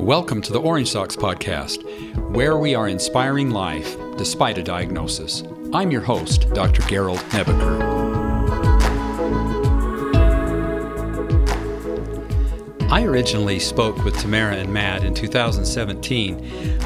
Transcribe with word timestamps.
Welcome 0.00 0.40
to 0.42 0.52
the 0.54 0.60
Orange 0.62 0.90
Socks 0.90 1.14
Podcast, 1.14 1.84
where 2.30 2.56
we 2.56 2.74
are 2.74 2.88
inspiring 2.88 3.50
life 3.50 3.98
despite 4.16 4.56
a 4.56 4.62
diagnosis. 4.62 5.44
I'm 5.74 5.90
your 5.90 6.00
host, 6.00 6.48
Dr. 6.54 6.80
Gerald 6.88 7.18
Nebeker. 7.28 7.82
I 12.90 13.02
originally 13.04 13.60
spoke 13.60 14.02
with 14.02 14.18
Tamara 14.18 14.56
and 14.56 14.72
Matt 14.72 15.04
in 15.04 15.12
2017 15.12 16.38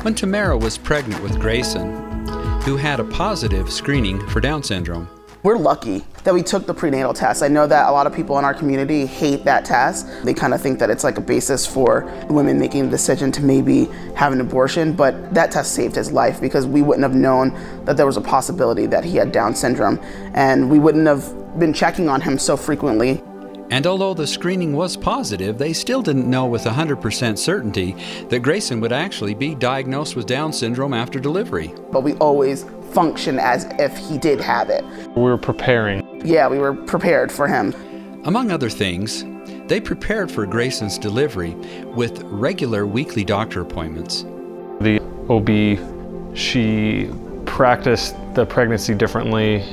when 0.03 0.17
Tamara 0.17 0.59
was 0.59 0.77
pregnant 0.77 1.23
with 1.23 1.39
Grayson, 1.39 2.27
who 2.63 2.77
had 2.77 2.99
a 2.99 3.05
positive 3.05 3.73
screening 3.73 4.27
for 4.27 4.41
Down 4.41 4.65
syndrome. 4.65 5.09
We're 5.45 5.59
lucky 5.59 6.03
that 6.23 6.33
we 6.33 6.43
took 6.43 6.67
the 6.67 6.73
prenatal 6.73 7.13
test. 7.13 7.43
I 7.43 7.49
know 7.49 7.67
that 7.67 7.87
a 7.87 7.93
lot 7.93 8.07
of 8.07 8.15
people 8.15 8.39
in 8.39 8.47
our 8.47 8.55
community 8.55 9.05
hate 9.05 9.45
that 9.45 9.67
test. 9.67 10.07
They 10.25 10.33
kind 10.33 10.55
of 10.55 10.63
think 10.63 10.79
that 10.79 10.89
it's 10.89 11.05
like 11.05 11.19
a 11.19 11.21
basis 11.21 11.67
for 11.67 12.11
women 12.31 12.59
making 12.59 12.85
the 12.85 12.91
decision 12.91 13.31
to 13.33 13.43
maybe 13.43 13.85
have 14.17 14.33
an 14.33 14.41
abortion, 14.41 14.95
but 14.95 15.35
that 15.35 15.51
test 15.51 15.75
saved 15.75 15.97
his 15.97 16.11
life 16.11 16.41
because 16.41 16.67
we 16.67 16.81
wouldn't 16.81 17.03
have 17.03 17.15
known 17.15 17.53
that 17.85 17.99
there 17.99 18.07
was 18.07 18.17
a 18.17 18.23
possibility 18.23 18.87
that 18.87 19.05
he 19.05 19.19
had 19.19 19.33
Down 19.33 19.55
syndrome 19.55 20.01
and 20.33 20.71
we 20.71 20.79
wouldn't 20.79 21.07
have 21.07 21.59
been 21.59 21.75
checking 21.75 22.09
on 22.09 22.23
him 22.23 22.39
so 22.39 22.57
frequently. 22.57 23.23
And 23.71 23.87
although 23.87 24.15
the 24.15 24.27
screening 24.27 24.73
was 24.73 24.97
positive, 24.97 25.59
they 25.59 25.75
still 25.75 26.01
didn't 26.01 26.29
know 26.29 26.47
with 26.47 26.65
100% 26.65 27.37
certainty 27.37 27.97
that 28.29 28.41
Grayson 28.41 28.81
would 28.81 28.93
actually 28.93 29.35
be 29.35 29.55
diagnosed 29.55 30.17
with 30.17 30.27
Down 30.27 30.55
syndrome 30.55 30.95
after 30.95 31.19
delivery. 31.19 31.75
But 31.91 32.03
we 32.03 32.15
always 32.15 32.65
function 32.95 33.41
as 33.41 33.67
if 33.79 33.97
he 33.97 34.17
did 34.17 34.41
have 34.41 34.71
it. 34.71 34.85
We 35.17 35.23
were 35.25 35.37
preparing. 35.37 36.25
Yeah, 36.25 36.49
we 36.49 36.59
were 36.59 36.73
prepared 36.73 37.33
for 37.33 37.49
him. 37.49 37.75
Among 38.25 38.53
other 38.53 38.71
things, 38.71 39.25
they 39.67 39.81
prepared 39.81 40.31
for 40.31 40.47
Grayson's 40.47 40.97
delivery 40.97 41.55
with 41.95 42.23
regular 42.23 42.87
weekly 42.87 43.25
doctor 43.25 43.61
appointments. 43.61 44.23
The 44.81 45.01
OB, 45.29 46.37
she 46.37 47.11
practiced 47.47 48.15
the 48.35 48.47
pregnancy 48.47 48.95
differently 48.95 49.65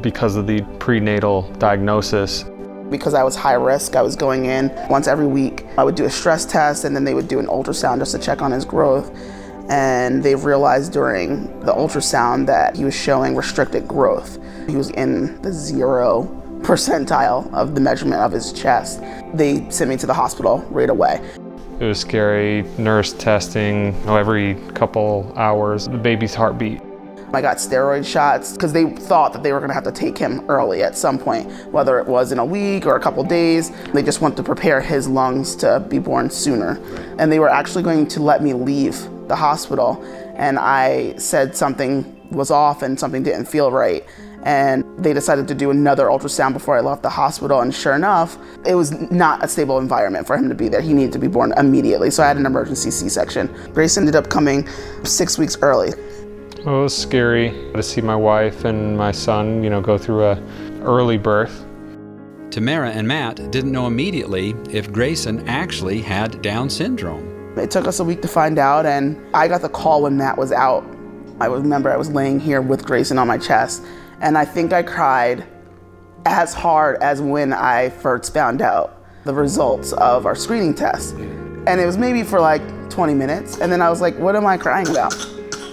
because 0.00 0.36
of 0.36 0.46
the 0.46 0.62
prenatal 0.78 1.42
diagnosis. 1.58 2.44
Because 2.90 3.14
I 3.14 3.22
was 3.22 3.36
high 3.36 3.54
risk, 3.54 3.96
I 3.96 4.02
was 4.02 4.16
going 4.16 4.46
in 4.46 4.70
once 4.90 5.06
every 5.06 5.26
week. 5.26 5.64
I 5.78 5.84
would 5.84 5.94
do 5.94 6.04
a 6.04 6.10
stress 6.10 6.44
test 6.44 6.84
and 6.84 6.94
then 6.94 7.04
they 7.04 7.14
would 7.14 7.28
do 7.28 7.38
an 7.38 7.46
ultrasound 7.46 7.98
just 7.98 8.12
to 8.12 8.18
check 8.18 8.42
on 8.42 8.50
his 8.50 8.64
growth 8.64 9.10
and 9.68 10.22
they 10.22 10.34
realized 10.34 10.92
during 10.92 11.60
the 11.60 11.72
ultrasound 11.72 12.46
that 12.46 12.76
he 12.76 12.84
was 12.84 12.94
showing 12.94 13.34
restricted 13.34 13.88
growth. 13.88 14.38
He 14.68 14.76
was 14.76 14.90
in 14.90 15.40
the 15.42 15.52
zero 15.52 16.24
percentile 16.62 17.52
of 17.52 17.74
the 17.74 17.80
measurement 17.80 18.20
of 18.20 18.32
his 18.32 18.52
chest. 18.52 19.02
They 19.34 19.68
sent 19.70 19.90
me 19.90 19.96
to 19.98 20.06
the 20.06 20.14
hospital 20.14 20.58
right 20.70 20.90
away. 20.90 21.20
It 21.80 21.84
was 21.84 21.98
scary, 21.98 22.62
nurse 22.78 23.12
testing 23.14 23.94
every 24.06 24.54
couple 24.74 25.32
hours, 25.36 25.88
the 25.88 25.98
baby's 25.98 26.34
heartbeat. 26.34 26.80
I 27.34 27.40
got 27.40 27.56
steroid 27.56 28.06
shots 28.06 28.52
because 28.52 28.72
they 28.72 28.88
thought 28.88 29.32
that 29.32 29.42
they 29.42 29.52
were 29.52 29.58
going 29.58 29.70
to 29.70 29.74
have 29.74 29.84
to 29.84 29.92
take 29.92 30.16
him 30.16 30.48
early 30.48 30.84
at 30.84 30.96
some 30.96 31.18
point, 31.18 31.50
whether 31.72 31.98
it 31.98 32.06
was 32.06 32.30
in 32.30 32.38
a 32.38 32.44
week 32.44 32.86
or 32.86 32.94
a 32.94 33.00
couple 33.00 33.24
days. 33.24 33.72
They 33.92 34.04
just 34.04 34.20
wanted 34.20 34.36
to 34.36 34.44
prepare 34.44 34.80
his 34.80 35.08
lungs 35.08 35.56
to 35.56 35.80
be 35.80 35.98
born 35.98 36.30
sooner. 36.30 36.80
And 37.18 37.32
they 37.32 37.40
were 37.40 37.48
actually 37.48 37.82
going 37.82 38.06
to 38.08 38.22
let 38.22 38.40
me 38.40 38.52
leave 38.52 39.08
the 39.28 39.36
hospital 39.36 40.02
and 40.36 40.58
I 40.58 41.16
said 41.16 41.56
something 41.56 42.28
was 42.30 42.50
off 42.50 42.82
and 42.82 42.98
something 42.98 43.22
didn't 43.22 43.46
feel 43.46 43.70
right. 43.70 44.04
And 44.42 44.84
they 45.02 45.14
decided 45.14 45.48
to 45.48 45.54
do 45.54 45.70
another 45.70 46.06
ultrasound 46.06 46.52
before 46.52 46.76
I 46.76 46.80
left 46.80 47.02
the 47.02 47.08
hospital. 47.08 47.60
And 47.60 47.74
sure 47.74 47.94
enough, 47.94 48.36
it 48.66 48.74
was 48.74 48.92
not 49.10 49.42
a 49.42 49.48
stable 49.48 49.78
environment 49.78 50.26
for 50.26 50.36
him 50.36 50.50
to 50.50 50.54
be 50.54 50.68
there. 50.68 50.82
He 50.82 50.92
needed 50.92 51.12
to 51.12 51.18
be 51.18 51.28
born 51.28 51.54
immediately. 51.56 52.10
So 52.10 52.22
I 52.22 52.28
had 52.28 52.36
an 52.36 52.44
emergency 52.44 52.90
C 52.90 53.08
section. 53.08 53.46
Grace 53.72 53.96
ended 53.96 54.16
up 54.16 54.28
coming 54.28 54.68
six 55.02 55.38
weeks 55.38 55.56
early. 55.62 55.90
it 56.58 56.66
was 56.66 56.96
scary 56.96 57.50
to 57.74 57.82
see 57.82 58.02
my 58.02 58.16
wife 58.16 58.66
and 58.66 58.98
my 58.98 59.12
son, 59.12 59.64
you 59.64 59.70
know, 59.70 59.80
go 59.80 59.96
through 59.96 60.24
a 60.24 60.42
early 60.82 61.16
birth. 61.16 61.64
Tamara 62.50 62.90
and 62.90 63.08
Matt 63.08 63.50
didn't 63.50 63.72
know 63.72 63.86
immediately 63.86 64.54
if 64.70 64.92
Grayson 64.92 65.48
actually 65.48 66.02
had 66.02 66.42
Down 66.42 66.68
syndrome. 66.68 67.33
It 67.56 67.70
took 67.70 67.86
us 67.86 68.00
a 68.00 68.04
week 68.04 68.20
to 68.22 68.28
find 68.28 68.58
out, 68.58 68.84
and 68.84 69.20
I 69.32 69.46
got 69.46 69.62
the 69.62 69.68
call 69.68 70.02
when 70.02 70.16
Matt 70.16 70.36
was 70.36 70.50
out. 70.50 70.84
I 71.40 71.46
remember 71.46 71.90
I 71.90 71.96
was 71.96 72.10
laying 72.10 72.40
here 72.40 72.60
with 72.60 72.84
Grayson 72.84 73.16
on 73.16 73.28
my 73.28 73.38
chest, 73.38 73.84
and 74.20 74.36
I 74.36 74.44
think 74.44 74.72
I 74.72 74.82
cried 74.82 75.46
as 76.26 76.52
hard 76.52 77.00
as 77.00 77.20
when 77.20 77.52
I 77.52 77.90
first 77.90 78.34
found 78.34 78.60
out 78.60 79.04
the 79.24 79.34
results 79.34 79.92
of 79.92 80.26
our 80.26 80.34
screening 80.34 80.74
test. 80.74 81.14
And 81.14 81.80
it 81.80 81.86
was 81.86 81.96
maybe 81.96 82.24
for 82.24 82.40
like 82.40 82.62
20 82.90 83.14
minutes, 83.14 83.58
and 83.58 83.70
then 83.70 83.80
I 83.80 83.88
was 83.88 84.00
like, 84.00 84.18
what 84.18 84.34
am 84.34 84.46
I 84.46 84.56
crying 84.56 84.88
about? 84.88 85.14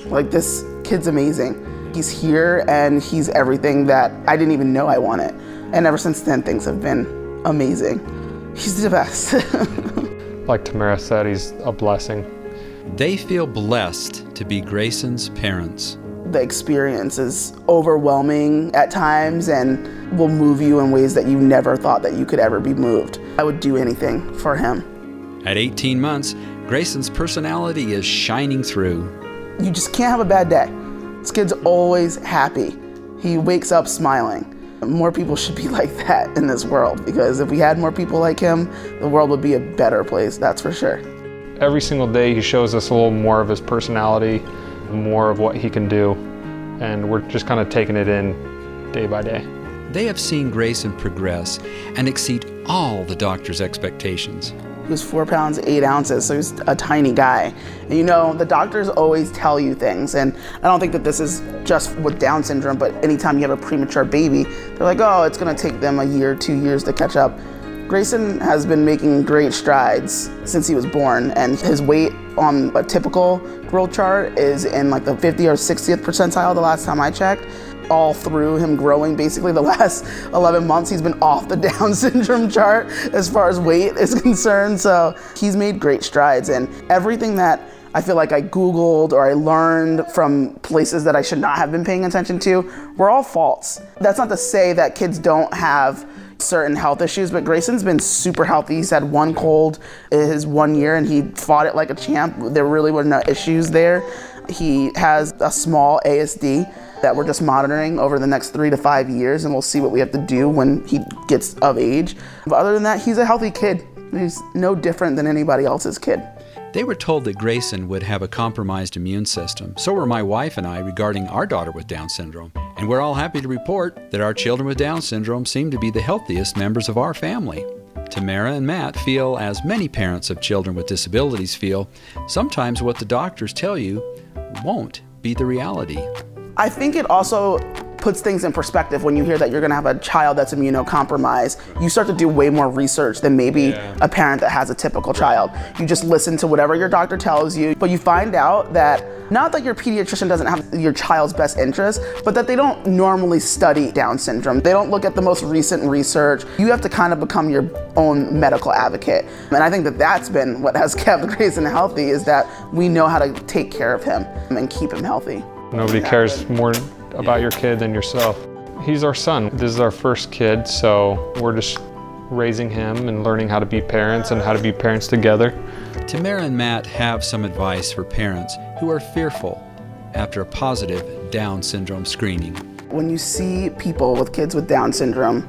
Like, 0.06 0.30
this 0.30 0.64
kid's 0.84 1.08
amazing. 1.08 1.94
He's 1.96 2.10
here, 2.10 2.64
and 2.68 3.02
he's 3.02 3.30
everything 3.30 3.88
that 3.88 4.12
I 4.28 4.38
didn't 4.38 4.54
even 4.54 4.72
know 4.72 4.88
I 4.88 5.00
wanted. 5.00 5.34
And 5.74 5.88
ever 5.88 5.98
since 5.98 6.22
then, 6.22 6.44
things 6.44 6.66
have 6.66 6.80
been 6.80 7.42
amazing. 7.46 8.00
He's 8.56 8.82
the 8.82 8.90
best. 8.90 9.34
like 10.48 10.66
Tamara 10.66 10.98
said, 10.98 11.26
he's 11.26 11.52
a 11.64 11.72
blessing. 11.72 12.26
They 12.96 13.18
feel 13.18 13.46
blessed 13.48 14.36
to 14.36 14.46
be 14.46 14.62
Grayson's 14.62 15.30
parents. 15.30 15.98
The 16.32 16.42
experience 16.42 17.20
is 17.20 17.54
overwhelming 17.68 18.74
at 18.76 18.90
times 18.90 19.50
and 19.50 20.18
will 20.18 20.30
move 20.30 20.62
you 20.62 20.80
in 20.80 20.92
ways 20.92 21.14
that 21.14 21.28
you 21.28 21.40
never 21.40 21.78
thought 21.78 22.02
that 22.04 22.14
you 22.14 22.26
could 22.26 22.40
ever 22.40 22.60
be 22.60 22.74
moved. 22.74 23.20
I 23.38 23.44
would 23.44 23.60
do 23.60 23.78
anything 23.78 24.34
for 24.40 24.56
him. 24.56 25.42
At 25.46 25.58
18 25.58 26.00
months, 26.00 26.34
Grayson's 26.68 27.10
personality 27.10 27.94
is 27.94 28.06
shining 28.06 28.64
through. 28.64 29.04
You 29.60 29.72
just 29.72 29.94
can't 29.94 30.10
have 30.12 30.20
a 30.20 30.26
bad 30.26 30.50
day. 30.50 30.68
This 31.20 31.32
kid's 31.32 31.54
always 31.66 32.16
happy. 32.18 32.78
He 33.20 33.38
wakes 33.38 33.72
up 33.72 33.88
smiling. 33.88 34.58
More 34.86 35.12
people 35.12 35.36
should 35.36 35.56
be 35.56 35.68
like 35.80 35.96
that 35.98 36.36
in 36.38 36.48
this 36.48 36.66
world 36.66 37.06
because 37.06 37.40
if 37.40 37.50
we 37.50 37.60
had 37.60 37.78
more 37.78 37.92
people 37.92 38.20
like 38.20 38.40
him, 38.40 38.70
the 39.00 39.08
world 39.08 39.30
would 39.30 39.42
be 39.42 39.54
a 39.54 39.60
better 39.60 40.04
place, 40.04 40.38
that's 40.38 40.62
for 40.62 40.72
sure. 40.72 41.00
Every 41.60 41.82
single 41.82 42.12
day, 42.12 42.34
he 42.34 42.42
shows 42.42 42.74
us 42.74 42.90
a 42.90 42.94
little 42.94 43.12
more 43.12 43.40
of 43.40 43.48
his 43.48 43.62
personality, 43.62 44.40
more 44.90 45.30
of 45.30 45.38
what 45.38 45.56
he 45.56 45.70
can 45.70 45.88
do, 45.88 46.14
and 46.82 47.10
we're 47.10 47.22
just 47.22 47.46
kind 47.46 47.60
of 47.60 47.70
taking 47.70 47.96
it 47.96 48.08
in 48.08 48.92
day 48.92 49.06
by 49.06 49.22
day. 49.22 49.46
They 49.92 50.06
have 50.06 50.20
seen 50.20 50.50
Grayson 50.50 50.96
progress 50.98 51.60
and 51.96 52.08
exceed 52.08 52.46
all 52.66 53.04
the 53.04 53.16
doctor's 53.16 53.62
expectations. 53.62 54.54
He 54.84 54.90
was 54.90 55.04
four 55.04 55.26
pounds, 55.26 55.60
eight 55.60 55.84
ounces, 55.84 56.26
so 56.26 56.36
he's 56.36 56.60
a 56.68 56.76
tiny 56.76 57.12
guy. 57.12 57.54
And 57.84 57.94
you 57.94 58.04
know, 58.04 58.34
the 58.34 58.46
doctors 58.46 58.90
always 58.90 59.32
tell 59.32 59.60
you 59.60 59.76
things, 59.76 60.16
and 60.16 60.36
I 60.58 60.68
don't 60.68 60.80
think 60.80 60.92
that 60.94 61.04
this 61.04 61.20
is 61.20 61.42
just 61.64 61.96
with 61.98 62.20
Down 62.20 62.44
syndrome, 62.44 62.78
but 62.78 62.92
anytime 63.04 63.38
you 63.38 63.48
have 63.48 63.58
a 63.58 63.62
premature 63.62 64.04
baby, 64.04 64.44
they're 64.44 64.88
like, 64.88 65.00
oh, 65.00 65.24
it's 65.24 65.38
gonna 65.38 65.56
take 65.56 65.80
them 65.80 66.00
a 66.00 66.06
year, 66.06 66.36
two 66.36 66.56
years 66.56 66.84
to 66.86 66.94
catch 66.94 67.16
up. 67.16 67.38
Grayson 67.88 68.40
has 68.40 68.66
been 68.66 68.86
making 68.86 69.24
great 69.24 69.54
strides 69.54 70.30
since 70.46 70.68
he 70.68 70.76
was 70.76 70.86
born, 70.86 71.32
and 71.32 71.60
his 71.60 71.82
weight 71.82 72.14
on 72.38 72.76
a 72.76 72.84
typical 72.84 73.38
growth 73.68 73.94
chart 73.94 74.38
is 74.38 74.66
in 74.66 74.90
like 74.90 75.06
the 75.06 75.16
50 75.18 75.48
or 75.48 75.54
60th 75.54 75.98
percentile 75.98 76.56
the 76.56 76.62
last 76.62 76.86
time 76.86 77.00
I 77.00 77.12
checked 77.12 77.44
all 77.92 78.14
through 78.14 78.56
him 78.56 78.76
growing 78.76 79.16
basically 79.16 79.52
the 79.52 79.62
last 79.74 80.06
11 80.34 80.66
months 80.66 80.90
he's 80.90 81.02
been 81.02 81.22
off 81.22 81.48
the 81.48 81.56
down 81.70 81.94
syndrome 81.94 82.50
chart 82.50 82.88
as 83.14 83.30
far 83.30 83.50
as 83.50 83.60
weight 83.60 83.92
is 83.98 84.20
concerned 84.22 84.80
so 84.80 85.16
he's 85.38 85.56
made 85.56 85.80
great 85.80 86.02
strides 86.02 86.50
and 86.50 86.70
everything 86.90 87.36
that 87.36 87.62
I 87.94 88.02
feel 88.02 88.16
like 88.16 88.32
I 88.32 88.42
Googled 88.42 89.12
or 89.12 89.30
I 89.30 89.34
learned 89.34 90.08
from 90.14 90.56
places 90.60 91.04
that 91.04 91.14
I 91.14 91.22
should 91.22 91.40
not 91.40 91.58
have 91.58 91.74
been 91.74 91.84
paying 91.84 92.06
attention 92.06 92.40
to 92.40 92.94
were 92.96 93.10
all 93.10 93.22
false. 93.22 93.82
That's 94.00 94.18
not 94.18 94.30
to 94.30 94.38
say 94.38 94.72
that 94.72 94.96
kids 94.96 95.20
don't 95.20 95.54
have 95.54 96.08
certain 96.42 96.76
health 96.76 97.02
issues, 97.02 97.32
but 97.32 97.44
Grayson's 97.44 97.84
been 97.84 98.00
super 98.00 98.46
healthy. 98.46 98.76
He's 98.76 98.90
had 98.90 99.04
one 99.04 99.34
cold 99.34 99.80
his 100.10 100.48
one 100.48 100.74
year 100.74 100.96
and 100.96 101.08
he 101.08 101.22
fought 101.22 101.66
it 101.66 101.76
like 101.76 101.90
a 101.90 101.96
champ. 101.96 102.36
There 102.40 102.66
really 102.66 102.92
were 102.92 103.04
no 103.04 103.22
issues 103.28 103.70
there. 103.70 104.04
He 104.50 104.92
has 104.96 105.34
a 105.40 105.52
small 105.52 106.00
ASD 106.06 107.02
that 107.02 107.16
we're 107.16 107.26
just 107.26 107.42
monitoring 107.42 108.00
over 108.00 108.20
the 108.20 108.28
next 108.28 108.50
three 108.50 108.70
to 108.70 108.78
five 108.78 109.10
years, 109.10 109.44
and 109.44 109.54
we'll 109.54 109.62
see 109.62 109.80
what 109.80 109.92
we 109.92 110.00
have 110.00 110.12
to 110.12 110.20
do 110.20 110.48
when 110.48 110.86
he 110.86 111.00
gets 111.28 111.56
of 111.56 111.78
age. 111.78 112.16
But 112.46 112.56
other 112.56 112.74
than 112.74 112.84
that, 112.84 113.02
he's 113.02 113.18
a 113.18 113.26
healthy 113.26 113.52
kid. 113.52 113.86
He's 114.12 114.42
no 114.54 114.76
different 114.76 115.16
than 115.16 115.26
anybody 115.26 115.66
else's 115.66 115.98
kid. 115.98 116.22
They 116.74 116.84
were 116.86 116.96
told 116.96 117.26
that 117.26 117.38
Grayson 117.38 117.90
would 117.90 118.04
have 118.04 118.22
a 118.22 118.30
compromised 118.30 118.96
immune 118.96 119.26
system. 119.26 119.76
So 119.78 119.94
were 119.94 120.06
my 120.06 120.24
wife 120.24 120.58
and 120.58 120.66
I 120.66 120.80
regarding 120.80 121.28
our 121.28 121.46
daughter 121.46 121.72
with 121.72 121.88
Down 121.88 122.08
syndrome. 122.08 122.54
And 122.78 122.88
we're 122.88 123.02
all 123.02 123.14
happy 123.14 123.42
to 123.42 123.48
report 123.48 124.12
that 124.12 124.22
our 124.22 124.34
children 124.34 124.68
with 124.68 124.78
Down 124.78 125.02
syndrome 125.02 125.46
seem 125.46 125.70
to 125.72 125.80
be 125.80 125.92
the 125.92 126.02
healthiest 126.02 126.56
members 126.56 126.88
of 126.88 126.98
our 126.98 127.14
family. 127.14 127.66
Tamara 128.10 128.54
and 128.54 128.66
Matt 128.66 128.98
feel, 128.98 129.38
as 129.38 129.64
many 129.66 129.88
parents 129.90 130.30
of 130.30 130.42
children 130.42 130.76
with 130.76 130.88
disabilities 130.88 131.56
feel, 131.56 131.90
sometimes 132.28 132.82
what 132.82 132.98
the 132.98 133.06
doctors 133.06 133.54
tell 133.54 133.78
you 133.78 134.02
won't 134.64 135.02
be 135.22 135.34
the 135.34 135.46
reality. 135.46 136.00
I 136.58 136.70
think 136.70 136.96
it 136.96 137.10
also 137.10 137.58
puts 138.02 138.22
things 138.22 138.44
in 138.44 138.52
perspective 138.52 139.04
when 139.04 139.16
you 139.16 139.24
hear 139.24 139.38
that 139.38 139.52
you're 139.52 139.62
to 139.62 139.76
have 139.76 139.86
a 139.86 139.98
child 140.00 140.38
that's 140.38 140.54
immunocompromised. 140.54 141.82
You 141.82 141.90
start 141.90 142.08
to 142.08 142.14
do 142.14 142.28
way 142.28 142.50
more 142.50 142.70
research 142.70 143.22
than 143.22 143.38
maybe 143.38 143.64
yeah. 143.64 143.96
a 144.02 144.10
parent 144.10 144.42
that 144.42 144.52
has 144.52 144.70
a 144.70 144.76
typical 144.76 145.14
child. 145.14 145.52
You 145.80 145.86
just 145.86 146.04
listen 146.04 146.36
to 146.38 146.48
whatever 146.48 146.76
your 146.76 146.90
doctor 146.90 147.18
tells 147.18 147.56
you, 147.56 147.76
but 147.76 147.90
you 147.90 147.98
find 147.98 148.36
out 148.36 148.74
that 148.74 149.04
not 149.32 149.54
that 149.54 149.64
your 149.64 149.74
pediatrician 149.74 150.28
doesn't 150.28 150.48
have 150.48 150.74
your 150.74 150.92
child's 150.92 151.32
best 151.32 151.58
interest, 151.58 152.02
but 152.26 152.34
that 152.36 152.48
they 152.48 152.56
don't 152.56 152.86
normally 152.86 153.40
study 153.40 153.90
Down 153.92 154.18
syndrome. 154.18 154.60
They 154.60 154.72
don't 154.72 154.90
look 154.90 155.06
at 155.06 155.16
the 155.16 155.22
most 155.22 155.44
recent 155.44 155.84
research. 155.84 156.44
You 156.58 156.68
have 156.68 156.82
to 156.82 156.90
kind 156.90 157.14
of 157.14 157.20
become 157.22 157.50
your 157.50 157.70
own 157.96 158.38
medical 158.38 158.74
advocate. 158.74 159.26
And 159.52 159.64
I 159.64 159.70
think 159.70 159.86
that 159.86 159.98
that's 159.98 160.28
been 160.28 160.62
what 160.62 160.76
has 160.76 160.96
kept 161.06 161.28
Grayson 161.28 161.64
healthy 161.64 162.10
is 162.10 162.26
that 162.26 162.46
we 162.74 162.90
know 162.90 163.08
how 163.08 163.20
to 163.20 163.32
take 163.46 163.72
care 163.72 163.94
of 163.94 164.04
him 164.04 164.24
and 164.50 164.70
keep 164.70 164.92
him 164.92 165.04
healthy. 165.04 165.44
Nobody 165.72 166.02
cares 166.02 166.48
more 166.50 166.74
about 167.14 167.42
your 167.42 167.52
kid 167.52 167.80
than 167.80 167.94
yourself. 167.94 168.38
He's 168.86 169.04
our 169.04 169.14
son. 169.14 169.50
This 169.54 169.72
is 169.72 169.80
our 169.80 169.92
first 169.92 170.32
kid, 170.32 170.68
so 170.68 171.34
we're 171.40 171.56
just 171.56 171.80
raising 172.30 172.70
him 172.70 173.10
and 173.10 173.24
learning 173.24 173.50
how 173.50 173.60
to 173.60 173.66
be 173.66 173.82
parents 173.82 174.32
and 174.32 174.42
how 174.42 174.54
to 174.54 174.60
be 174.60 174.72
parents 174.72 175.08
together. 175.08 175.54
Tamara 176.08 176.44
and 176.44 176.58
Matt 176.58 176.88
have 176.88 177.24
some 177.24 177.46
advice 177.46 177.92
for 177.92 178.04
parents 178.04 178.56
who 178.80 178.90
are 178.90 179.00
fearful 179.00 179.62
after 180.14 180.42
a 180.42 180.46
positive 180.46 181.30
Down 181.32 181.62
syndrome 181.62 182.06
screening. 182.06 182.56
When 182.90 183.10
you 183.10 183.18
see 183.18 183.70
people 183.70 184.16
with 184.16 184.34
kids 184.34 184.56
with 184.56 184.68
Down 184.68 184.92
syndrome, 184.92 185.48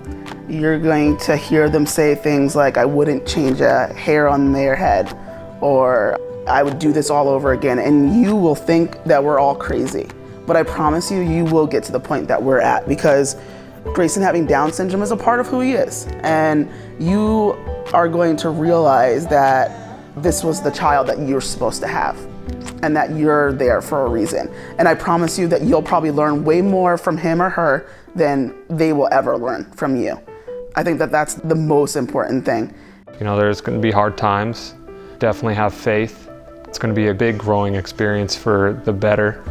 you're 0.48 0.78
going 0.78 1.16
to 1.18 1.36
hear 1.36 1.68
them 1.68 1.86
say 1.86 2.14
things 2.14 2.54
like, 2.54 2.76
I 2.76 2.84
wouldn't 2.84 3.26
change 3.26 3.60
a 3.60 3.86
hair 3.94 4.28
on 4.28 4.52
their 4.52 4.76
head, 4.76 5.16
or 5.60 6.18
I 6.46 6.62
would 6.62 6.78
do 6.78 6.92
this 6.92 7.10
all 7.10 7.28
over 7.28 7.52
again. 7.52 7.78
And 7.78 8.22
you 8.22 8.36
will 8.36 8.54
think 8.54 9.02
that 9.04 9.22
we're 9.22 9.38
all 9.38 9.56
crazy. 9.56 10.08
But 10.46 10.56
I 10.56 10.62
promise 10.62 11.10
you, 11.10 11.20
you 11.20 11.44
will 11.44 11.66
get 11.66 11.84
to 11.84 11.92
the 11.92 12.00
point 12.00 12.28
that 12.28 12.42
we're 12.42 12.60
at 12.60 12.88
because 12.88 13.36
Grayson 13.94 14.22
having 14.22 14.46
Down 14.46 14.72
syndrome 14.72 15.02
is 15.02 15.10
a 15.10 15.16
part 15.16 15.40
of 15.40 15.46
who 15.46 15.60
he 15.60 15.72
is. 15.72 16.06
And 16.22 16.70
you 16.98 17.52
are 17.92 18.08
going 18.08 18.36
to 18.38 18.50
realize 18.50 19.26
that 19.28 19.98
this 20.16 20.44
was 20.44 20.60
the 20.60 20.70
child 20.70 21.06
that 21.08 21.18
you're 21.20 21.40
supposed 21.40 21.80
to 21.82 21.88
have 21.88 22.16
and 22.82 22.96
that 22.96 23.16
you're 23.16 23.52
there 23.52 23.80
for 23.80 24.06
a 24.06 24.08
reason. 24.08 24.52
And 24.78 24.88
I 24.88 24.94
promise 24.94 25.38
you 25.38 25.46
that 25.48 25.62
you'll 25.62 25.82
probably 25.82 26.10
learn 26.10 26.44
way 26.44 26.60
more 26.60 26.98
from 26.98 27.16
him 27.16 27.40
or 27.40 27.48
her 27.48 27.88
than 28.14 28.54
they 28.68 28.92
will 28.92 29.08
ever 29.12 29.38
learn 29.38 29.70
from 29.72 29.96
you. 29.96 30.20
I 30.74 30.82
think 30.82 30.98
that 30.98 31.10
that's 31.10 31.34
the 31.34 31.54
most 31.54 31.96
important 31.96 32.44
thing. 32.44 32.74
You 33.18 33.24
know, 33.24 33.36
there's 33.36 33.60
going 33.60 33.78
to 33.78 33.82
be 33.82 33.90
hard 33.90 34.16
times. 34.16 34.74
Definitely 35.18 35.54
have 35.54 35.72
faith. 35.72 36.28
It's 36.66 36.78
going 36.78 36.94
to 36.94 36.98
be 36.98 37.08
a 37.08 37.14
big 37.14 37.38
growing 37.38 37.74
experience 37.74 38.34
for 38.34 38.80
the 38.84 38.92
better. 38.92 39.42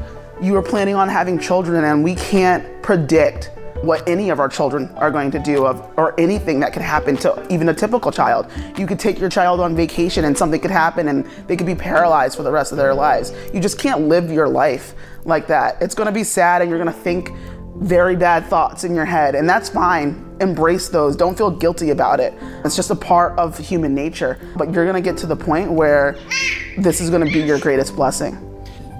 You 0.41 0.55
are 0.55 0.63
planning 0.63 0.95
on 0.95 1.07
having 1.07 1.37
children, 1.37 1.83
and 1.83 2.03
we 2.03 2.15
can't 2.15 2.81
predict 2.81 3.51
what 3.83 4.07
any 4.09 4.31
of 4.31 4.39
our 4.39 4.49
children 4.49 4.89
are 4.97 5.11
going 5.11 5.29
to 5.31 5.39
do 5.39 5.67
of, 5.67 5.87
or 5.97 6.19
anything 6.19 6.59
that 6.61 6.73
could 6.73 6.81
happen 6.81 7.15
to 7.17 7.45
even 7.53 7.69
a 7.69 7.73
typical 7.73 8.11
child. 8.11 8.49
You 8.75 8.87
could 8.87 8.99
take 8.99 9.19
your 9.19 9.29
child 9.29 9.59
on 9.59 9.75
vacation 9.75 10.25
and 10.25 10.37
something 10.37 10.59
could 10.59 10.71
happen 10.71 11.07
and 11.07 11.25
they 11.47 11.55
could 11.55 11.65
be 11.67 11.75
paralyzed 11.75 12.37
for 12.37 12.43
the 12.43 12.51
rest 12.51 12.71
of 12.71 12.77
their 12.77 12.93
lives. 12.93 13.33
You 13.53 13.59
just 13.59 13.79
can't 13.79 14.01
live 14.07 14.31
your 14.31 14.47
life 14.47 14.93
like 15.25 15.47
that. 15.47 15.81
It's 15.81 15.95
gonna 15.95 16.11
be 16.11 16.23
sad 16.23 16.61
and 16.61 16.69
you're 16.69 16.79
gonna 16.79 16.91
think 16.91 17.31
very 17.77 18.15
bad 18.15 18.45
thoughts 18.45 18.83
in 18.83 18.93
your 18.93 19.05
head, 19.05 19.35
and 19.35 19.49
that's 19.49 19.69
fine. 19.69 20.37
Embrace 20.41 20.89
those. 20.89 21.15
Don't 21.15 21.37
feel 21.37 21.51
guilty 21.51 21.89
about 21.91 22.19
it. 22.19 22.33
It's 22.65 22.75
just 22.75 22.91
a 22.91 22.95
part 22.95 23.37
of 23.37 23.57
human 23.57 23.95
nature. 23.95 24.39
But 24.55 24.73
you're 24.73 24.85
gonna 24.85 25.01
get 25.01 25.17
to 25.17 25.27
the 25.27 25.35
point 25.35 25.71
where 25.71 26.17
this 26.77 26.99
is 26.99 27.09
gonna 27.09 27.25
be 27.25 27.41
your 27.41 27.59
greatest 27.59 27.95
blessing. 27.95 28.50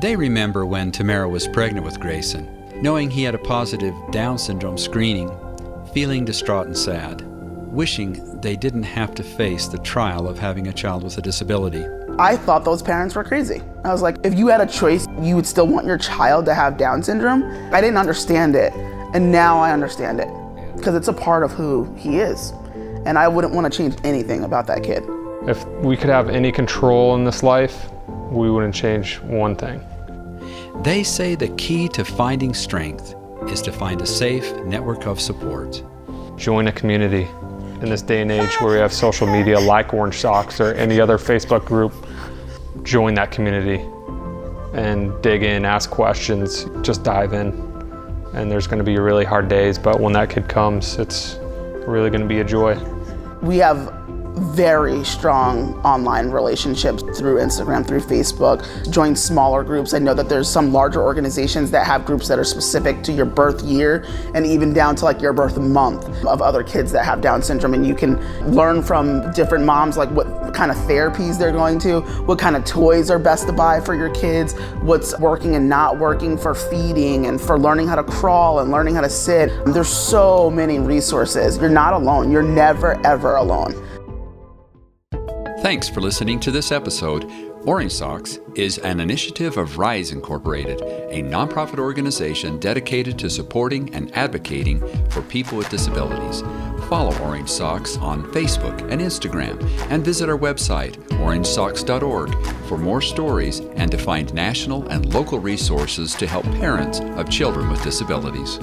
They 0.01 0.15
remember 0.15 0.65
when 0.65 0.91
Tamara 0.91 1.29
was 1.29 1.47
pregnant 1.47 1.85
with 1.85 1.99
Grayson 1.99 2.61
knowing 2.81 3.11
he 3.11 3.23
had 3.23 3.35
a 3.35 3.39
positive 3.39 3.93
Down 4.09 4.37
syndrome 4.37 4.77
screening, 4.77 5.29
feeling 5.93 6.25
distraught 6.25 6.65
and 6.65 6.77
sad, 6.77 7.21
wishing 7.71 8.41
they 8.41 8.55
didn't 8.55 8.83
have 8.83 9.13
to 9.15 9.23
face 9.23 9.67
the 9.67 9.77
trial 9.77 10.27
of 10.27 10.39
having 10.39 10.67
a 10.67 10.73
child 10.73 11.03
with 11.03 11.17
a 11.17 11.21
disability. 11.21 11.85
I 12.17 12.35
thought 12.35 12.65
those 12.65 12.81
parents 12.81 13.15
were 13.15 13.23
crazy. 13.23 13.61
I 13.83 13.91
was 13.91 14.01
like, 14.01 14.17
if 14.23 14.33
you 14.33 14.47
had 14.47 14.61
a 14.61 14.65
choice, 14.65 15.07
you 15.21 15.35
would 15.35 15.45
still 15.45 15.67
want 15.67 15.85
your 15.85 15.97
child 15.97 16.45
to 16.45 16.55
have 16.55 16.77
Down 16.77 17.03
syndrome? 17.03 17.43
I 17.71 17.81
didn't 17.81 17.97
understand 17.97 18.55
it, 18.55 18.73
and 19.13 19.31
now 19.31 19.59
I 19.59 19.71
understand 19.71 20.19
it 20.19 20.29
because 20.75 20.95
it's 20.95 21.07
a 21.07 21.13
part 21.13 21.43
of 21.43 21.51
who 21.51 21.93
he 21.95 22.17
is. 22.17 22.53
And 23.05 23.17
I 23.17 23.27
wouldn't 23.27 23.53
want 23.53 23.71
to 23.71 23.75
change 23.75 23.95
anything 24.03 24.43
about 24.43 24.65
that 24.67 24.83
kid. 24.83 25.03
If 25.47 25.65
we 25.83 25.95
could 25.95 26.09
have 26.09 26.29
any 26.29 26.51
control 26.51 27.15
in 27.15 27.23
this 27.23 27.43
life, 27.43 27.91
we 28.31 28.49
wouldn't 28.49 28.73
change 28.73 29.19
one 29.19 29.55
thing. 29.55 29.83
They 30.79 31.03
say 31.03 31.35
the 31.35 31.49
key 31.49 31.87
to 31.89 32.03
finding 32.03 32.55
strength 32.55 33.13
is 33.47 33.61
to 33.63 33.71
find 33.71 34.01
a 34.01 34.05
safe 34.05 34.55
network 34.65 35.05
of 35.05 35.19
support. 35.21 35.83
Join 36.37 36.67
a 36.67 36.71
community. 36.71 37.27
In 37.81 37.89
this 37.89 38.01
day 38.01 38.21
and 38.21 38.31
age 38.31 38.49
where 38.61 38.73
we 38.73 38.79
have 38.79 38.91
social 38.91 39.27
media 39.27 39.59
like 39.59 39.93
Orange 39.93 40.15
Socks 40.15 40.59
or 40.59 40.73
any 40.73 40.99
other 40.99 41.17
Facebook 41.19 41.65
group, 41.65 41.93
join 42.83 43.13
that 43.15 43.29
community 43.31 43.85
and 44.73 45.21
dig 45.21 45.43
in, 45.43 45.65
ask 45.65 45.91
questions, 45.91 46.65
just 46.81 47.03
dive 47.03 47.33
in. 47.33 47.49
And 48.33 48.49
there's 48.49 48.65
going 48.65 48.79
to 48.79 48.83
be 48.83 48.97
really 48.97 49.25
hard 49.25 49.49
days, 49.49 49.77
but 49.77 49.99
when 49.99 50.13
that 50.13 50.31
kid 50.31 50.47
comes, 50.47 50.97
it's 50.97 51.35
really 51.85 52.09
going 52.09 52.21
to 52.21 52.27
be 52.27 52.39
a 52.39 52.43
joy. 52.43 52.75
We 53.41 53.57
have 53.57 54.00
very 54.35 55.03
strong 55.03 55.75
online 55.81 56.29
relationships 56.29 57.03
through 57.17 57.37
Instagram, 57.37 57.85
through 57.85 57.99
Facebook, 58.01 58.61
join 58.91 59.15
smaller 59.15 59.63
groups. 59.63 59.93
I 59.93 59.99
know 59.99 60.13
that 60.13 60.29
there's 60.29 60.49
some 60.49 60.71
larger 60.71 61.01
organizations 61.01 61.71
that 61.71 61.85
have 61.85 62.05
groups 62.05 62.27
that 62.27 62.39
are 62.39 62.43
specific 62.43 63.03
to 63.03 63.11
your 63.11 63.25
birth 63.25 63.61
year 63.63 64.05
and 64.33 64.45
even 64.45 64.73
down 64.73 64.95
to 64.97 65.05
like 65.05 65.21
your 65.21 65.33
birth 65.33 65.57
month 65.57 66.05
of 66.25 66.41
other 66.41 66.63
kids 66.63 66.91
that 66.91 67.05
have 67.05 67.21
Down 67.21 67.41
syndrome. 67.43 67.73
And 67.73 67.85
you 67.85 67.93
can 67.93 68.19
learn 68.51 68.81
from 68.81 69.31
different 69.33 69.65
moms 69.65 69.97
like 69.97 70.09
what 70.09 70.53
kind 70.53 70.71
of 70.71 70.77
therapies 70.77 71.37
they're 71.37 71.51
going 71.51 71.77
to, 71.79 72.01
what 72.25 72.39
kind 72.39 72.55
of 72.55 72.65
toys 72.65 73.09
are 73.09 73.19
best 73.19 73.47
to 73.47 73.53
buy 73.53 73.79
for 73.79 73.95
your 73.95 74.09
kids, 74.09 74.53
what's 74.81 75.17
working 75.19 75.55
and 75.55 75.69
not 75.69 75.97
working 75.97 76.37
for 76.37 76.55
feeding 76.55 77.27
and 77.27 77.39
for 77.39 77.59
learning 77.59 77.87
how 77.87 77.95
to 77.95 78.03
crawl 78.03 78.59
and 78.59 78.71
learning 78.71 78.95
how 78.95 79.01
to 79.01 79.09
sit. 79.09 79.51
There's 79.65 79.87
so 79.87 80.49
many 80.49 80.79
resources. 80.79 81.57
You're 81.57 81.69
not 81.69 81.93
alone. 81.93 82.31
You're 82.31 82.41
never, 82.41 82.99
ever 83.05 83.35
alone. 83.35 83.90
Thanks 85.61 85.87
for 85.87 86.01
listening 86.01 86.39
to 86.39 86.49
this 86.49 86.71
episode. 86.71 87.31
Orange 87.65 87.91
Socks 87.91 88.39
is 88.55 88.79
an 88.79 88.99
initiative 88.99 89.57
of 89.57 89.77
Rise 89.77 90.11
Incorporated, 90.11 90.81
a 90.81 91.21
nonprofit 91.21 91.77
organization 91.77 92.57
dedicated 92.57 93.19
to 93.19 93.29
supporting 93.29 93.93
and 93.93 94.11
advocating 94.17 94.79
for 95.11 95.21
people 95.21 95.59
with 95.59 95.69
disabilities. 95.69 96.41
Follow 96.89 97.15
Orange 97.19 97.47
Socks 97.47 97.95
on 97.97 98.23
Facebook 98.33 98.81
and 98.91 98.99
Instagram 99.01 99.61
and 99.91 100.03
visit 100.03 100.29
our 100.29 100.37
website, 100.37 100.95
orangesocks.org, 101.19 102.45
for 102.67 102.79
more 102.79 102.99
stories 102.99 103.59
and 103.59 103.91
to 103.91 103.99
find 103.99 104.33
national 104.33 104.87
and 104.87 105.13
local 105.13 105.37
resources 105.37 106.15
to 106.15 106.25
help 106.25 106.45
parents 106.55 107.01
of 107.01 107.29
children 107.29 107.69
with 107.69 107.83
disabilities. 107.83 108.57